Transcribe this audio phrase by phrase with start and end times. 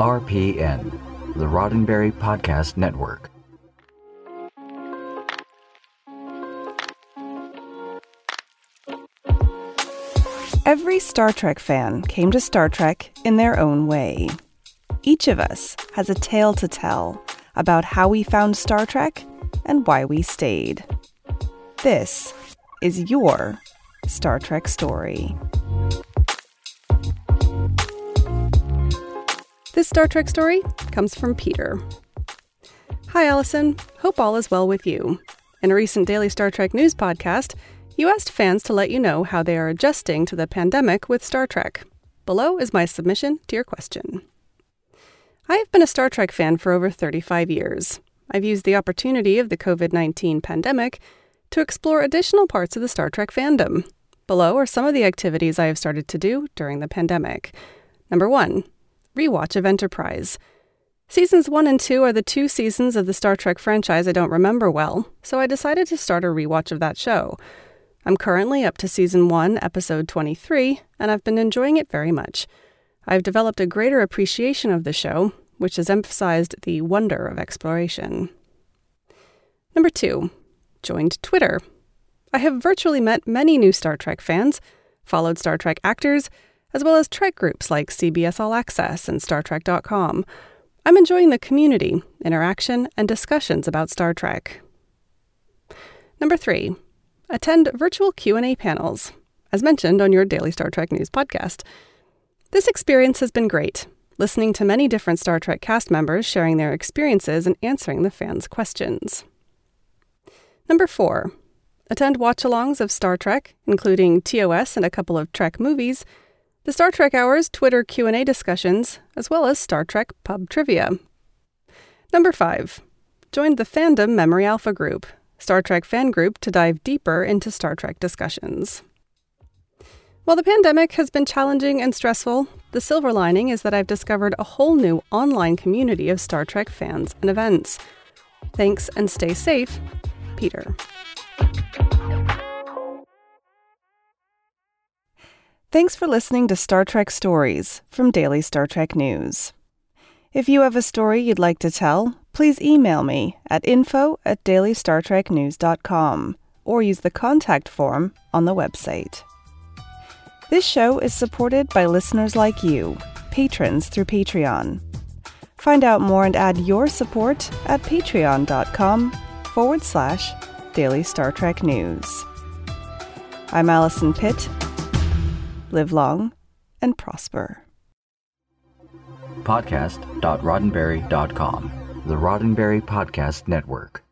[0.00, 0.90] RPN,
[1.34, 3.28] the Roddenberry Podcast Network.
[10.64, 14.30] Every Star Trek fan came to Star Trek in their own way.
[15.02, 17.22] Each of us has a tale to tell
[17.54, 19.22] about how we found Star Trek
[19.66, 20.82] and why we stayed.
[21.82, 22.32] This
[22.82, 23.60] is your
[24.06, 25.36] Star Trek story.
[29.80, 30.60] This Star Trek story
[30.92, 31.80] comes from Peter.
[33.08, 33.78] Hi, Allison.
[34.00, 35.18] Hope all is well with you.
[35.62, 37.54] In a recent daily Star Trek news podcast,
[37.96, 41.24] you asked fans to let you know how they are adjusting to the pandemic with
[41.24, 41.82] Star Trek.
[42.26, 44.20] Below is my submission to your question.
[45.48, 48.00] I have been a Star Trek fan for over 35 years.
[48.30, 51.00] I've used the opportunity of the COVID 19 pandemic
[51.52, 53.90] to explore additional parts of the Star Trek fandom.
[54.26, 57.54] Below are some of the activities I have started to do during the pandemic.
[58.10, 58.64] Number one,
[59.16, 60.38] rewatch of Enterprise.
[61.08, 64.30] Seasons 1 and 2 are the two seasons of the Star Trek franchise I don't
[64.30, 67.36] remember well, so I decided to start a rewatch of that show.
[68.06, 72.46] I'm currently up to season 1, episode 23, and I've been enjoying it very much.
[73.06, 78.30] I've developed a greater appreciation of the show, which has emphasized the wonder of exploration.
[79.74, 80.30] Number 2.
[80.82, 81.60] Joined Twitter.
[82.32, 84.60] I have virtually met many new Star Trek fans,
[85.04, 86.30] followed Star Trek actors,
[86.72, 90.24] as well as Trek groups like CBS All Access and StarTrek.com.
[90.86, 94.60] I'm enjoying the community, interaction, and discussions about Star Trek.
[96.20, 96.76] Number 3
[97.30, 99.12] attend virtual Q&A panels,
[99.52, 101.62] as mentioned on your daily Star Trek news podcast.
[102.50, 103.86] This experience has been great,
[104.18, 108.48] listening to many different Star Trek cast members sharing their experiences and answering the fans'
[108.48, 109.24] questions.
[110.68, 111.30] Number 4.
[111.88, 116.04] Attend watch-alongs of Star Trek, including TOS and a couple of Trek movies,
[116.64, 120.90] the Star Trek Hours Twitter Q&A discussions, as well as Star Trek pub trivia.
[122.12, 122.82] Number 5.
[123.32, 125.06] Joined the Fandom Memory Alpha group,
[125.38, 128.82] Star Trek fan group to dive deeper into Star Trek discussions.
[130.24, 134.34] While the pandemic has been challenging and stressful, the silver lining is that I've discovered
[134.38, 137.78] a whole new online community of Star Trek fans and events.
[138.52, 139.80] Thanks and stay safe,
[140.36, 140.74] Peter.
[145.72, 149.52] Thanks for listening to Star Trek Stories from Daily Star Trek News.
[150.32, 154.42] If you have a story you'd like to tell, please email me at info at
[154.42, 159.22] dailystartreknews.com or use the contact form on the website.
[160.50, 162.98] This show is supported by listeners like you,
[163.30, 164.80] patrons through Patreon.
[165.56, 169.12] Find out more and add your support at patreon.com
[169.54, 170.32] forward slash
[170.72, 172.24] daily Star Trek news.
[173.52, 174.48] I'm Allison Pitt
[175.72, 176.32] live long,
[176.82, 177.62] and prosper.
[179.42, 181.72] Podcast.roddenberry.com,
[182.06, 184.04] the Roddenberry Podcast Network.